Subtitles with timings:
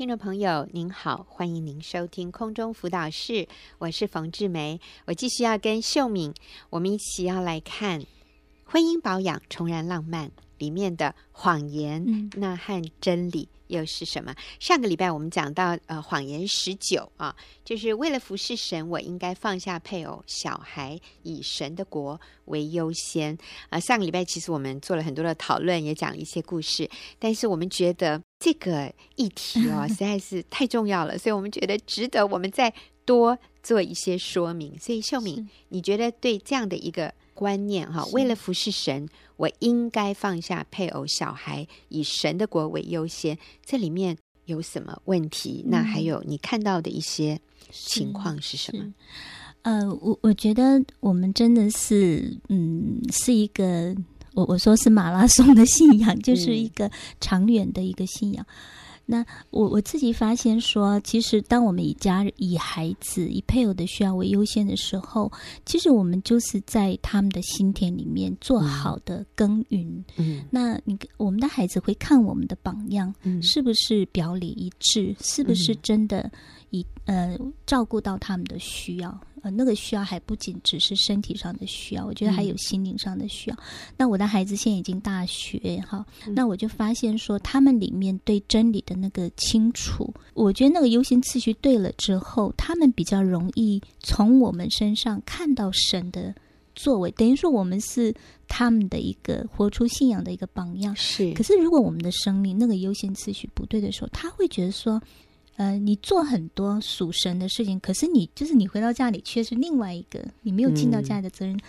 [0.00, 6.32] 听众朋友您好，欢迎您收听空中辅导室，我是冯志梅，我继续要跟秀敏，
[6.70, 8.00] 我们一起要来看
[8.64, 14.34] 《婚姻保养重燃浪漫》里面的谎言，嗯、那和真理又是什么？
[14.58, 17.34] 上个礼拜我们讲到呃谎言十九啊，
[17.64, 23.36] 就是为了服侍神，我应该放下配偶、小孩，以神的国为优先
[23.68, 23.80] 啊。
[23.80, 28.20] 上个礼拜其实我们做了很多的讨论，也讲了一些故事，但是我们觉得。
[28.42, 32.72] 这个议题哦，实在是太重要了，所以我们觉得值得我们再
[33.04, 34.78] 多做一些说明。
[34.78, 45.64] 所以秀敏，你觉得对这样的一个观念哈，为了服侍神，我应该放下配偶、小孩，以神的国为优先，这里面有什么问题？
[45.68, 48.92] 那还有你看到的一些情况是什么？
[49.62, 53.94] 呃，我我觉得我们真的是，嗯，是一个。
[54.32, 56.88] 我我说是马拉松的信仰，就是一个
[57.20, 58.46] 长远的一个信仰。
[58.46, 65.30] 嗯、那我我自己发现说，其实当我们以家、以孩子、以配偶的需要为优先的时候，
[65.66, 70.04] 其实我们就是在他们的心田里面做好的耕耘。
[70.16, 75.14] 嗯，那你我们的孩子会看我们的榜样，嗯、是不是表里一致？
[75.20, 76.30] 是不是真的
[76.70, 79.20] 以呃照顾到他们的需要？
[79.42, 83.56] 呃，那个需要还不仅只是身体上的需要，我觉得还有心灵上的需要。
[83.56, 96.34] 嗯、那我的孩子现在已经大学哈，嗯、那我就发现说，他们里面对真理的那个清楚，我觉得那个优先次序对了之后，他们比较容易从我们身上看到神的
[96.74, 98.14] 作为，等于说我们是
[98.46, 100.94] 他们的一个活出信仰的一个榜样。
[100.96, 105.00] 是，可是如果我们的生命那个优先次序不对的时候，他会觉得说。
[105.60, 111.54] 呃，你做很多属神的事情，可是你就是你回到家里却是另外一个，你没有尽到家里的责任。
[111.54, 111.60] 嗯、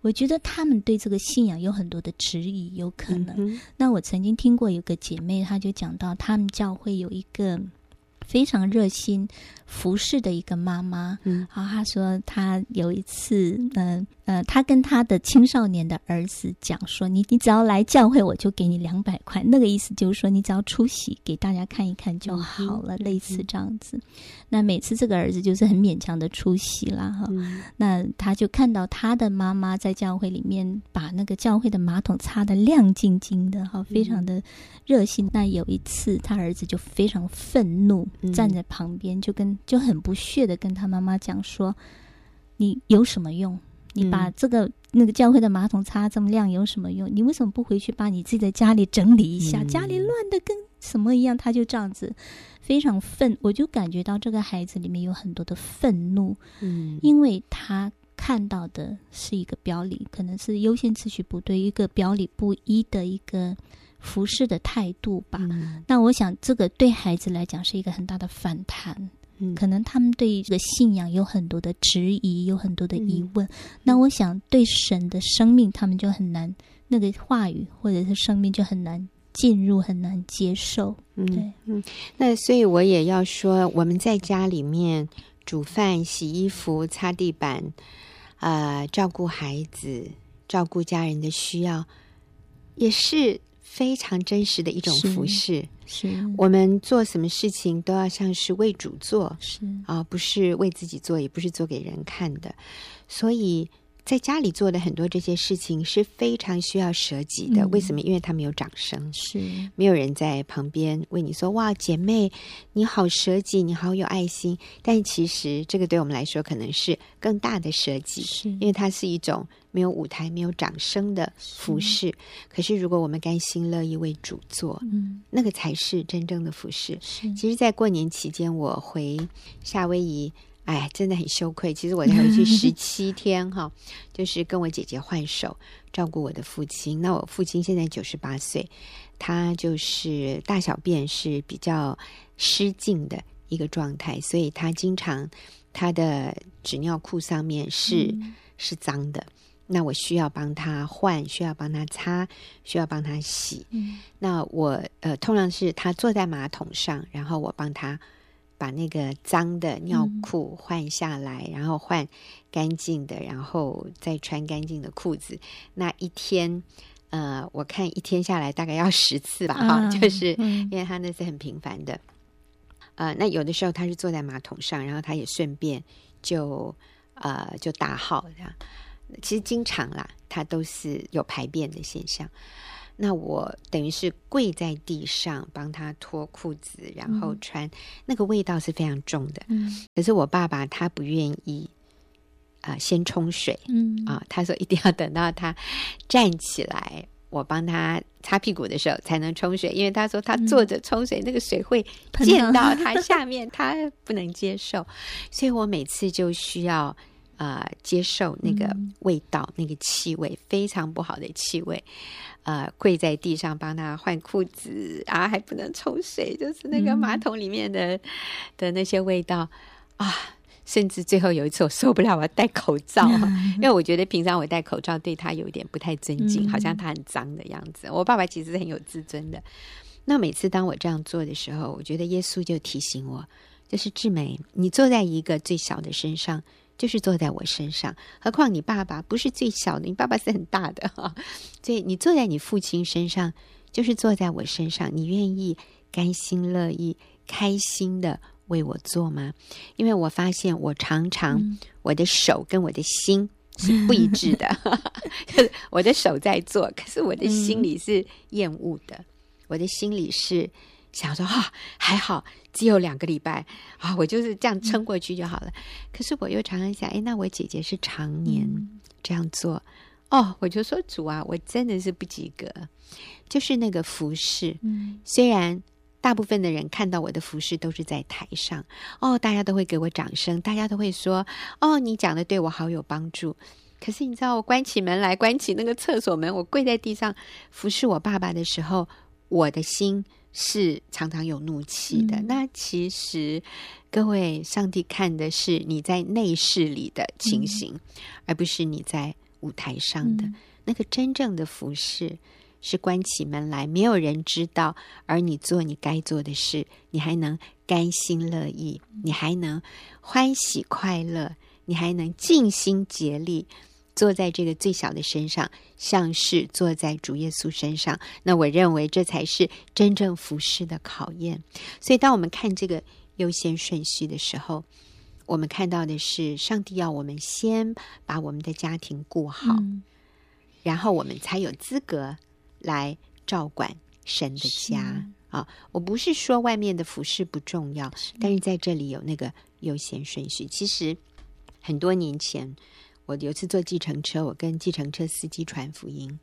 [0.00, 3.36] 我觉得他们对这个信仰有很多的质疑，有可能。
[3.38, 7.60] 嗯、那我曾经听过有个姐妹，她就讲到他们教会有一个
[8.26, 9.28] 非常热心
[9.66, 14.06] 服侍的一个妈妈，嗯，然后她说她有一次，嗯。
[14.26, 23.96] 呃，她跟她的青少年的儿子讲说：“你你只要来教会，我就给你两百块。”那个意思就是说，你只要出席给大家看一看就好了，嗯、类似这样子。
[23.98, 24.02] 嗯、
[24.48, 27.08] 那每次这个儿子就是很勉强的出席啦。
[27.10, 27.26] 哈。
[27.30, 34.42] 嗯、那他就看到他的妈妈在教会里面把那个教会的马桶擦得亮晶晶的，哈，非常的
[34.84, 35.26] 热心。
[35.26, 41.74] 嗯、那有一次，他儿子就非常愤怒，嗯、站在旁边就跟就很不屑的跟他妈妈讲说
[42.58, 43.58] ：“你有什么用？”
[43.94, 47.08] 你把这个那个教会的马桶擦这么亮有什么用？
[47.10, 49.62] 你为什么不回去把你自己的家里整理一下？
[49.62, 51.34] 嗯、家里乱的跟什么一样？
[51.34, 52.14] 他就这样子
[52.60, 63.56] 非常愤，我就感觉到这个孩子里面有很多的愤怒，嗯，因为他看到的是一个表里可能是优先次序不对，一个表里不一的一个
[63.98, 65.38] 服侍的态度吧。
[65.40, 69.08] 嗯、那我想这个对孩子来讲是一个很大的反弹。
[69.54, 73.46] 可能他们对这个信仰有很多的质疑，有很多的疑问。
[73.46, 73.48] 嗯、
[73.82, 76.54] 那我想，对神的生命，他们就很难
[76.88, 80.96] 那个话语或者是生命就很难进入，很难接受。
[81.14, 81.84] 对，嗯，嗯，
[82.16, 85.08] 那所以我也要说，我们在家里面
[85.44, 87.62] 煮饭、洗衣服、擦地板，
[88.40, 90.10] 呃，照顾孩子、
[90.48, 91.84] 照顾家人的需要，
[92.76, 93.40] 也是。
[93.76, 96.34] 非常真实的一种服饰，是，是。
[96.38, 99.60] 我们做什么事情都要像是为主做，是。
[99.86, 102.54] 啊，不是为自己做，也不是做给人看的，
[103.06, 103.68] 所以。
[104.06, 107.62] 在家里做的很多这些事情是非常需要舍己的。
[107.62, 108.00] 嗯、为什么？
[108.02, 109.40] 因为他没有掌声，是
[109.74, 112.30] 没有人在旁边为你说：“哇，姐妹，
[112.72, 122.06] 你好舍己，你好有爱心。”但其实这个对我们来说可能是更大的舍己，是因为它是一种没有舞台、没有掌声的服饰。
[122.06, 122.14] 是
[122.48, 126.96] 可是如果我们甘心乐意为主做，嗯，那个才是真正的服饰。
[127.00, 129.18] 是其实，在过年期间，我回
[129.64, 130.32] 夏威夷。
[130.66, 131.72] 哎，真的很羞愧。
[131.72, 133.70] 其实我才回去十 七天哈，
[134.12, 135.56] 就是跟我姐姐换手
[135.92, 137.00] 照顾我的父亲。
[137.00, 138.68] 那我父亲现在九十八岁，
[139.16, 141.96] 他就是大小便是比较
[142.36, 145.30] 失禁的一个状态，所以他经常
[145.72, 149.24] 他的纸尿裤上面是、嗯、是脏的。
[149.68, 152.26] 那我需要帮他换，需要帮他擦，
[152.64, 153.64] 需要帮他洗。
[153.70, 157.98] 嗯、那我呃，通常是他坐在马桶上，然后我帮他。
[158.58, 162.06] 把那个脏的尿裤换下来，嗯、然后换
[162.50, 165.38] 干净的，然后再穿干净的裤子。
[165.74, 166.62] 那一天，
[167.10, 172.00] 呃，我看一天下来大概要十次吧，哈、嗯，就是因为他那是很频繁的。
[172.94, 175.82] 嗯、呃，那有的时候他是坐在马桶上，然后他也顺便
[176.22, 176.74] 就
[177.14, 178.52] 呃就大号这样。
[179.22, 182.28] 其实经常啦，他都是有排便的现象。
[182.96, 187.70] 那我等于是跪在地上帮他脱裤子，然后穿，嗯、
[188.06, 189.42] 那个味道是非常重的。
[189.48, 191.68] 嗯，可是我爸爸他不愿意
[192.62, 193.58] 啊、呃，先冲水。
[193.68, 195.54] 嗯啊，他说一定要等到他
[196.08, 201.84] 站起来，我帮他擦屁股的时候才能冲水，因为他说他坐着冲水，嗯、那个水会
[202.24, 204.86] 溅到 他下面，他不能接受，
[205.30, 206.96] 所以我每次就需要。
[207.38, 211.84] 呃，接受那个味道，嗯、那个气味非常不好的气味，
[212.44, 218.00] 呃，跪在地上帮他换裤子啊，还不能冲水，就是那个马桶里面的、嗯、
[218.56, 219.46] 的那些味道
[219.98, 220.14] 啊，
[220.64, 227.88] 甚至最后有一次我受不了，我要戴口罩， 嗯、因为我觉得平常我戴口罩对他有一点不太尊敬，嗯、好像他很脏的样子。
[227.90, 229.42] 我爸爸其实很有自尊的。
[230.06, 233.22] 那每次当我这样做的时候，我觉得耶稣就提醒我，
[233.68, 236.42] 就是志美，你坐在一个最小的身上。
[236.78, 241.14] 就是坐在我身上，何况你爸爸不是最小的，你爸爸是很大的哈。
[241.62, 243.32] 所以你坐在你父亲身上，
[243.72, 244.90] 就是坐在我身上。
[244.94, 245.56] 你愿意
[245.90, 246.96] 甘心乐意、
[247.26, 249.32] 开心的为我做吗？
[249.76, 254.46] 因为我发现我常常我的手跟我的心是不一致的，
[255.36, 259.04] 嗯、我的手在做，可是我的心里是厌恶的，
[259.48, 260.50] 我的心里是。
[260.96, 263.44] 想说哈，还好，只有两个礼拜
[263.78, 265.48] 啊，我就是这样撑过去就好了。
[265.48, 265.52] 嗯、
[265.92, 268.48] 可是我又常常想，哎，那我姐姐是常年
[269.02, 269.62] 这样做，
[270.08, 272.50] 嗯、哦，我就说主啊，我真的是不及格。
[273.28, 275.62] 就是那个服侍，嗯、虽然
[276.00, 278.64] 大部分的人看到我的服侍都是在台上，
[279.00, 281.26] 哦，大家都会给我掌声，大家都会说，
[281.60, 283.36] 哦，你讲的对我好有帮助。
[283.78, 287.14] 可是你知道，我关起门来，关起那个厕所门，我跪在地上
[287.50, 288.88] 服侍我爸爸的时候，
[289.28, 290.02] 我的心。
[290.38, 292.18] 是常常有怒气的。
[292.18, 293.42] 嗯、那其实，
[293.90, 297.80] 各位，上帝看的是你在内室里的情形，嗯、
[298.26, 300.34] 而不是你在舞台上的、嗯、
[300.66, 302.18] 那个真正的服饰。
[302.62, 304.74] 是关起门来，没有人知道，
[305.04, 309.62] 而你做你该做的事，你还能甘心乐意，你还能
[310.00, 311.36] 欢喜快乐，
[311.66, 313.46] 你还能尽心竭力。
[313.96, 317.98] 坐在这个最小的身上，像是坐在主耶稣身上。
[318.22, 321.42] 那我认为这才是真正服侍的考验。
[321.80, 322.82] 所以，当我们看这个
[323.16, 324.62] 优先顺序的时候，
[325.24, 329.82] 我们看到的是上帝要我们先把我们的家庭顾好，嗯、
[330.62, 332.18] 然后我们才有资格
[332.58, 335.48] 来照管神的家啊！
[335.72, 337.90] 我不是说外面的服饰不重要，
[338.20, 340.44] 但是在这里有那个优先顺序。
[340.44, 340.94] 其实
[341.62, 342.54] 很多年前。
[343.06, 346.18] 我有一次坐计程车，我跟计程车司机传福音，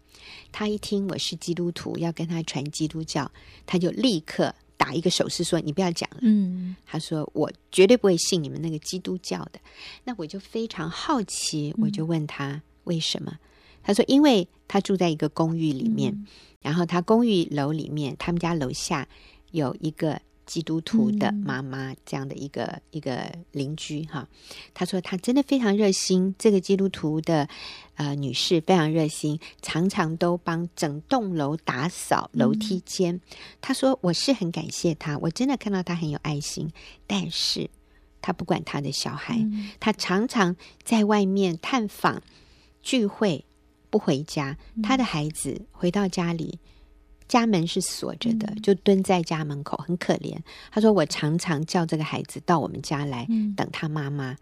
[0.52, 3.32] 他一听我是基督徒，要跟他传基督教，
[3.66, 9.60] 他就立刻打一个手势说：“你不要讲了。”嗯，他说：“我绝对不会信你们那个基督教的。”
[10.04, 13.32] 那我就非常好奇，我就问他为什么？
[13.32, 13.40] 嗯、
[13.82, 16.28] 他说：“因为他住在一个公寓里面，嗯、
[16.62, 19.08] 然后他公寓楼里面，他们家楼下
[19.52, 20.22] 有一个。”
[20.54, 24.28] 基督徒的妈妈这样的一个、嗯、一个邻居哈，
[24.72, 26.36] 他说他真的非常热心。
[26.38, 27.50] 这个基督徒的
[27.96, 33.20] 呃女士非常热心，常常都帮整栋楼打扫楼梯间。
[33.62, 36.72] 他、嗯、说我是很感谢他，我真的看到他很有爱心。
[37.08, 37.72] 但是
[38.22, 42.22] 他不管他的小孩，嗯、他常常在外面探访
[42.84, 43.44] 聚会
[43.90, 46.60] 不回家，他的孩子回到家里。
[47.34, 50.38] 家门是锁着的，就蹲在家门口，很可怜。
[50.70, 53.28] 他说：“我常常叫这个孩子到我们家来
[53.58, 54.38] 等他妈妈。”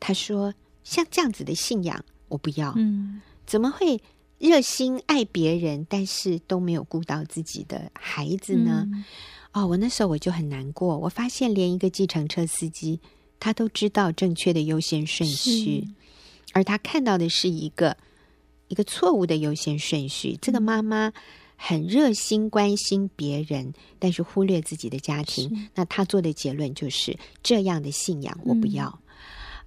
[0.00, 2.74] 他说：“像这样子的信仰，我不要。
[2.76, 4.00] 嗯，怎么会
[4.40, 8.84] 热心爱别人，但是都没有顾到自己的孩子呢？”
[9.54, 10.98] 哦，我那时候我就很难过。
[10.98, 12.98] 我发现连一个计程车司机，
[13.38, 15.86] 他都知道正确的优先顺序，
[16.52, 17.96] 而他看到的是一个
[18.66, 20.36] 一个错误的优先顺序。
[20.42, 21.12] 这个妈妈。
[21.56, 25.68] 很热心关心别人，但是忽略自己的家庭。
[25.74, 29.00] 那他做的结论就是这样的信仰我不要。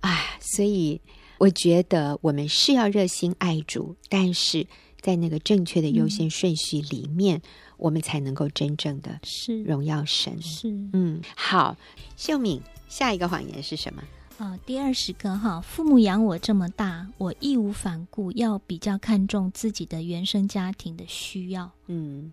[0.02, 1.02] 哎、嗯，所以
[1.40, 4.68] 我觉得我们是要热心爱主，但是
[5.02, 7.42] 在那个正确的优先顺序里面，嗯、
[7.78, 10.42] 我们才能够真正的是荣耀神。
[10.42, 11.76] 是，嗯，好，
[12.16, 14.04] 秀敏，下一个谎言是什么？
[14.38, 21.72] 啊、第二十个哈，父母养我这么大，我义无反顾要比较看重自己的原生家庭的需要。
[21.88, 22.32] 嗯。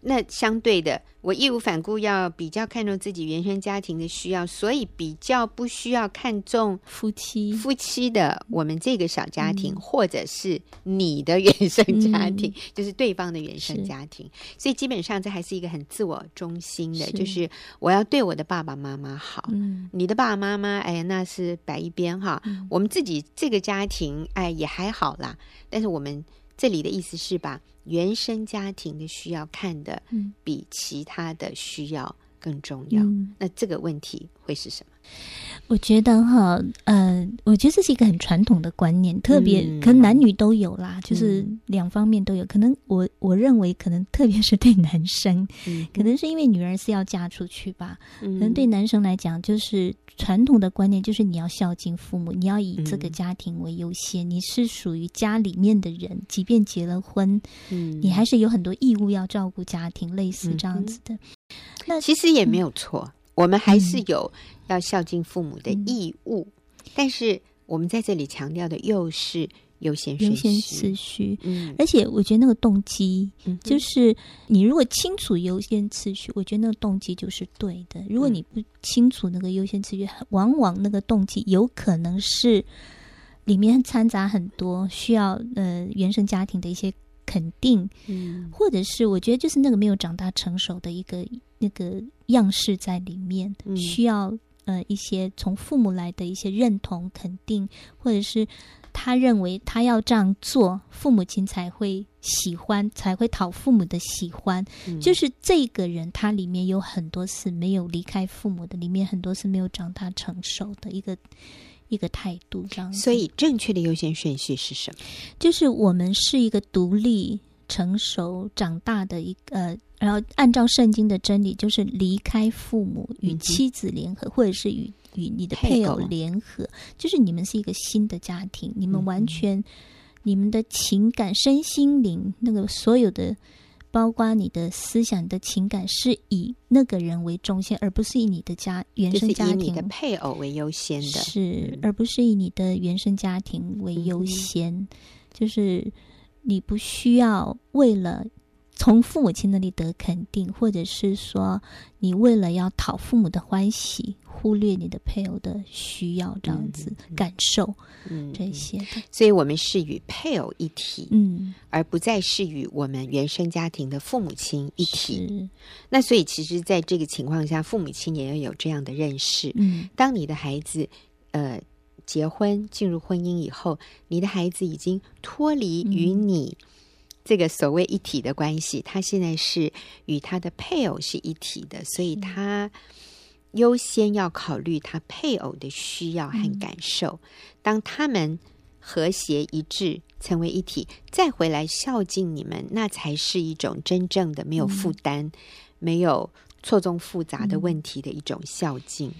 [0.00, 14.30] 那相对的，我义无反顾要比较看重自己原生家庭的需要，所以比较不需要看重夫妻夫妻的我们这个小家庭，嗯、或者是你的原生家庭，嗯、就是对方的原生家庭。
[14.56, 17.50] 所以基本上这还是一个很自我中心的，是就是
[17.80, 19.44] 我要对我的爸爸妈妈好。
[19.52, 22.40] 嗯，你的爸爸妈妈，哎，那是摆一边哈。
[22.44, 25.36] 嗯、我们自己这个家庭，哎，也还好啦。
[25.68, 26.24] 但是我们。
[26.58, 30.02] 这里的意思是把原生家庭的需要看得
[30.42, 33.02] 比其他的需要更重要。
[33.02, 34.92] 嗯、那这个问题会是什么？
[35.68, 42.44] 我觉得哈，呃，我觉得这是一个很传统的观念，特别、嗯、可能男女都有啦，就是两方面都有。
[42.46, 47.98] 可能我我认为，可能 特别是对男生，嗯、可能是因为女儿是要嫁出去吧。
[48.20, 57.40] 嗯、可能对男生来讲，就是传统的观念就是你要孝敬父母，你要以这个家庭为优先，嗯、你是属于家里面的人，即便结了婚，
[57.70, 61.18] 嗯，你还是有很多义务要照顾家庭，类似这样子的。
[61.88, 63.04] 嗯、那其实也没有错。
[63.06, 64.32] 嗯我们还是有
[64.66, 71.38] 要孝敬父母的义务，嗯、但是我们在这里强调的又是优先优先次序。
[71.42, 73.30] 嗯，而且我觉得那个动机，
[73.62, 74.12] 就是
[74.48, 78.04] 你如果清楚优先次序，我觉得那个动机就是对的。
[78.10, 82.64] 如果你不清楚那个优先次序，往往那个动机有可能是
[83.44, 86.92] 里面掺杂很多需要呃原生家庭的一些。
[87.28, 91.22] 肯定，嗯，或者是我觉得就是那个没有长大成熟的一个
[91.58, 94.32] 那个样式在里面，嗯、需要
[94.64, 97.68] 呃一些从父母来的一些认同肯定，
[97.98, 98.48] 或者是
[98.94, 104.64] 他认为他要这样做，父母亲才会喜欢，才会讨父母的喜欢。
[104.86, 111.14] 嗯、就是这个人他里面有很多是没有离开父母的，里面很多是没有长大成熟的一个。
[111.88, 114.98] 一个态度这样，所以正确的优先顺序是什么？
[115.38, 129.64] 就是我们是一个独立、成熟、长大的一个，呃，然后按照圣经的真理，就是离开父母与妻子联合，嗯、或者是与与你的配偶联合，就是你们是一个新的家庭，你们完全、嗯、
[130.22, 133.36] 你们的情感、身心灵那个所有的。
[133.90, 144.74] 包括你的思想、你的情感是以那个人为中心，而不是以你的家原生家庭、以你的配偶为优先的，是，嗯、而不是以你的原生家庭为优先。
[144.74, 144.88] 嗯、
[145.32, 145.90] 就是
[146.42, 148.24] 你不需要为了
[148.74, 151.60] 从父母亲那里得肯定，或者是说
[151.98, 154.16] 你为了要讨父母的欢喜。
[154.40, 157.74] 忽略你的配偶的需要，这样子、嗯、感受，
[158.08, 158.78] 嗯，这些，
[159.10, 165.26] 所以我们是与配偶一体，嗯，而不再是与我们原生家庭的父母亲一体。
[165.26, 165.48] 是。
[165.88, 169.52] 那所以，其实，在这个情况下，父母亲也要有这样的认识。
[169.56, 170.88] 嗯，当你的孩子
[171.32, 171.60] 呃
[172.06, 173.76] 结婚进入婚姻以后，
[174.06, 176.56] 你的孩子已经脱离与你
[177.24, 179.72] 这个所谓一体的关系，嗯、他现在是
[180.06, 182.70] 与他的配偶是一体的，所以他。
[183.52, 187.28] 优先要考虑他配偶的需要和感受，嗯、
[187.62, 188.38] 当他们
[188.78, 195.32] 和谐一致，成为一体，再回来孝敬你们，那才是一种真正的没有负担、嗯、
[195.78, 196.30] 没有
[196.62, 199.12] 错综复杂的问题的一种孝敬。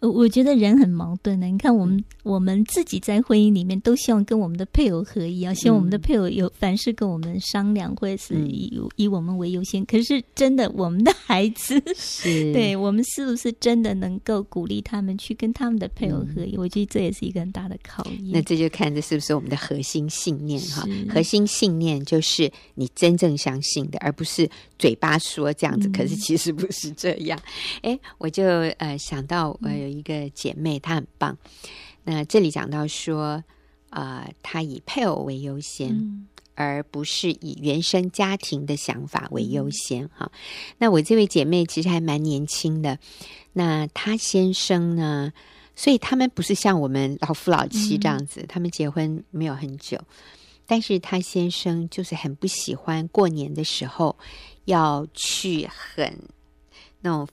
[0.00, 1.46] 我觉得人很矛盾的。
[1.46, 9.84] 你看，我们、嗯、我们自己在婚姻里面都希望跟我们的配偶合一，啊，希望我们的配偶有凡事跟我们商量，或者是以、嗯、以我们为优先。
[9.84, 16.56] 可是，真的，我们的孩子，是 对我们是不是真的能够鼓励他们去跟他们的配偶合一？
[16.56, 18.30] 嗯、我觉得这也是一个很大的考验。
[18.32, 20.82] 那这就看这是不是我们的核心信念哈？
[21.10, 27.38] 核心信念就是你真正相信的，而不是嘴巴说这样子，嗯、可是其实不是这样。
[27.82, 28.42] 哎，我就
[28.78, 29.89] 呃想到我有。
[29.90, 31.36] 一个姐妹，她很棒。
[32.04, 33.44] 那这里讲到说，
[33.90, 40.08] 啊、呃，她以配偶为优先，嗯、而不是以原生家庭的想法为优先。
[40.08, 40.38] 哈、嗯，
[40.78, 42.98] 那我这位姐妹其实还蛮年轻的。
[43.52, 45.32] 那她先生呢？
[45.76, 49.98] 所以他们不是像我们老夫老妻这样子，嗯、他们结婚没有很久，
[50.66, 54.16] 但是她先生就是很不喜欢过年的时候
[54.64, 56.18] 要去很
[57.02, 57.28] 那种。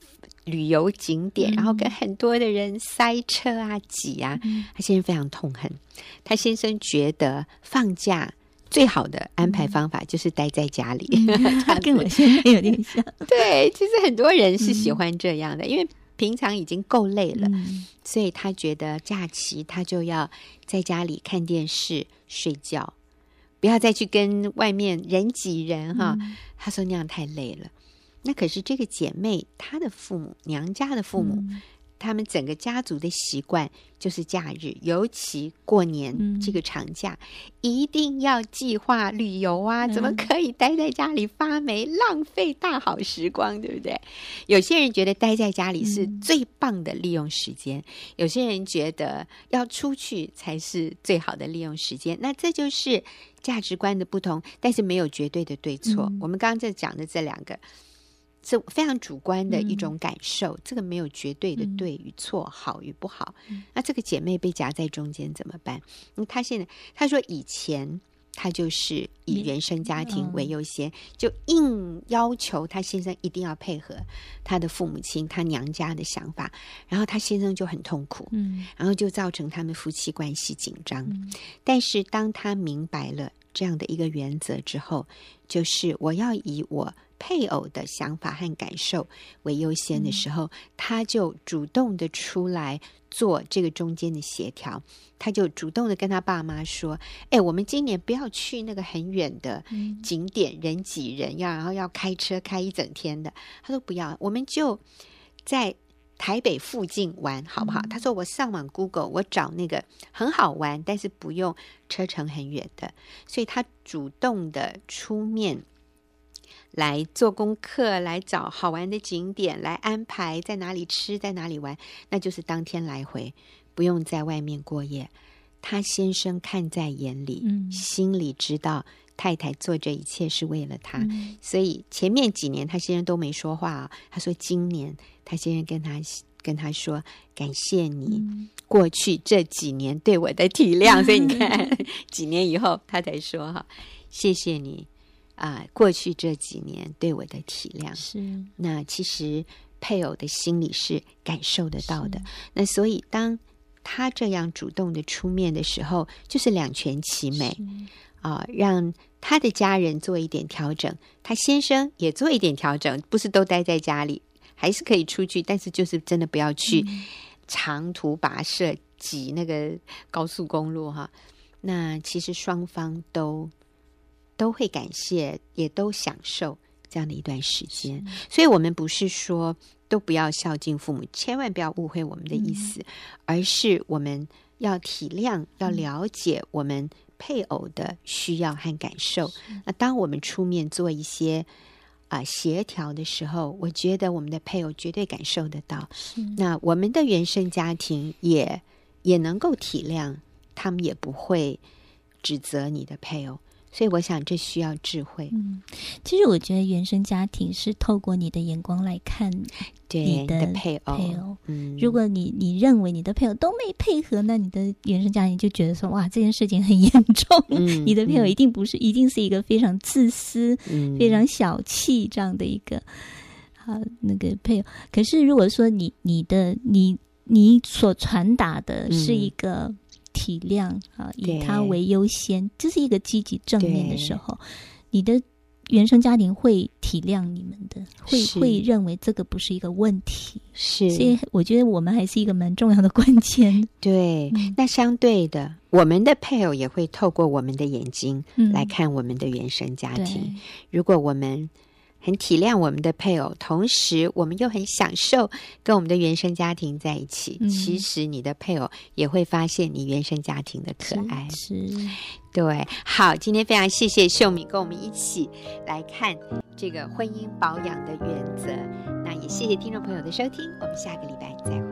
[0.48, 5.70] 旅游景点，然后跟很多的人塞车啊、挤啊，嗯、他先生非常痛恨。
[6.24, 8.32] 他先生觉得放假
[8.70, 11.06] 最好的安排方法就是待在家里。
[11.28, 13.04] 嗯、 他跟我先生有点像。
[13.28, 20.30] 对，其实很多人是喜欢这样的，嗯、因为平常已经够累了，嗯、所以他觉得假期他就要
[20.66, 22.92] 在家里看电视、睡觉，
[23.60, 26.16] 不要再去跟外面人挤人哈。
[26.20, 27.70] 嗯、他说那样太累了。
[28.28, 31.62] 那可是这个姐妹，她的父母，娘家的父母，嗯、
[31.98, 39.88] 他们整个家族的习惯就是假日，尤其过年这个长假，嗯、一定要计划旅游啊！
[39.88, 43.98] 怎么可以待在家里发霉，浪费大好时光，对不对？
[44.46, 47.84] 有些人觉得待在家里是最棒的利用时间，嗯、
[48.16, 52.18] 有些人觉得要出去才是最好的利用时间。
[52.20, 53.02] 那这就是
[53.40, 56.04] 价值观的不同，但是没有绝对的对错。
[56.10, 57.58] 嗯、我们刚刚在讲的这两个。
[58.42, 63.34] 是非常主观的一种感受，嗯、这个没有绝对的对与错，嗯、好与不好。
[63.48, 65.80] 嗯、那这个姐妹被夹在中间怎么办？
[66.14, 68.00] 那她现在她说以前
[68.40, 73.96] 他就是以原生家庭为优先，就硬要求他先生一定要配合
[74.44, 76.52] 他的父母亲、他娘家的想法，
[76.86, 81.04] 然后他先生就很痛苦，嗯，然后就造成他们夫妻关系紧张。
[81.10, 81.28] 嗯，
[81.64, 85.04] 但是当他明白了这样的一个原则之后，
[85.48, 86.94] 就是我要以我。
[87.20, 89.04] 配偶的想法和感受
[89.42, 92.80] 为优先的时候，嗯、他就主动的出来
[93.18, 94.80] 做这个中间的协调。
[95.18, 96.96] 他就主动的跟他爸妈说
[97.30, 99.64] ：“哎，我们今年不要去那个很远的
[100.00, 103.32] 景点，嗯、人挤人要，然后要开车开一整天的。”
[103.64, 104.78] 他说：“不要，我们就
[105.44, 105.74] 在
[106.16, 109.82] 台北附近玩，好不好？”嗯、他说：“我上网 Google，我找那个
[110.12, 111.56] 很好玩，但是不用
[111.88, 112.94] 车程很远的。”
[113.26, 115.64] 所以，他主动的出面。
[116.70, 121.76] 来做功课，来找好玩的景点，来安排在哪里吃，在哪里玩，
[122.10, 123.32] 那就是当天来回，
[123.74, 125.10] 不用在外面过夜。
[125.60, 128.86] 他先生看在眼里，嗯、心里知道
[129.16, 133.90] 太太做这一切是为了他，嗯、所以前面几年他先生都没说话啊。
[134.08, 136.00] 他说今年他先生跟他
[136.42, 137.02] 跟他说
[137.34, 138.22] 感谢你
[138.68, 141.68] 过去这几年对我的体谅，嗯、 所以你看
[142.08, 143.66] 几年以后他才说哈，
[144.08, 144.86] 谢谢你。
[145.38, 148.18] 啊，过去这几年对我的体谅是，
[148.56, 149.44] 那其实
[149.80, 152.20] 配偶的心里是感受得到的。
[152.52, 153.38] 那所以当
[153.84, 157.62] 他这样主动的出面的时候，就是两全其美是
[158.20, 160.92] 啊，让他的家人做一点调整，
[161.22, 164.20] 他先生也做一点调整，不是都待在家里，
[164.56, 166.84] 还是可以出去，但是就是真的不要去
[167.46, 169.78] 长途跋涉挤那个
[170.10, 171.08] 高速公路哈。
[171.60, 173.48] 那其实双方都。
[174.38, 176.56] 都会感谢，也都享受
[176.88, 178.02] 这样的一段时间。
[178.30, 179.54] 所以，我们不是说
[179.88, 182.84] 都不要孝敬父母，千万不要误会我们的意思，嗯、
[183.26, 184.26] 而是我们
[184.58, 189.30] 要体谅、要了解我们配偶的需要和感受。
[189.66, 191.44] 那当我们出面做一些
[192.08, 195.88] 啊、呃、协调的时候，我觉得我们的配偶绝对感受得到。
[196.36, 198.62] 那我们的原生家庭也
[199.02, 200.16] 也能够体谅，
[200.54, 201.58] 他们也不会
[202.22, 203.38] 指责你的配偶。
[203.70, 205.28] 所以我想，这需要智慧。
[205.32, 205.62] 嗯，
[206.02, 209.30] 其实我觉得原生家庭是透过你的眼光来看
[209.90, 210.96] 你的配偶。
[210.96, 217.44] 配偶，嗯，如果你你认为你的配偶都没配合，那你的原生家庭就觉得说，哇，这件事情很严重。
[217.50, 222.78] 嗯，你的配偶一定不是，一定是一个非常自私、嗯、非常小气这样的一个
[223.66, 224.66] 啊那个配偶。
[224.90, 229.74] 可是如果说你你的你你所传达的是一个。
[230.08, 234.36] 嗯体谅啊，以他为优先，这是一个积极正面的时候，
[234.90, 235.20] 你的
[235.68, 243.66] 原生家庭会体谅你们的，会会认为这个不是一个问题，是，所以我觉得我们还是一个蛮重要的关键。
[243.80, 250.22] 对，嗯、那相对的，我们的配偶也会透过我们的眼睛来看我们的原生家庭。
[250.22, 250.36] 嗯、
[250.70, 251.48] 如果我们
[252.00, 255.30] 很体谅我们的配偶，同时我们又很享受
[255.62, 257.38] 跟我们的原生家庭在一起。
[257.40, 261.26] 嗯、其实你的配偶也会发现你原生家庭的可爱。
[261.30, 261.88] 是，是
[262.32, 262.66] 对。
[262.84, 265.28] 好，今天非常谢谢秀敏跟我们一起
[265.66, 266.16] 来看
[266.56, 268.48] 这个婚姻保养的原则。
[269.04, 271.67] 那也谢谢听众朋友的收听，我们下个礼拜再会。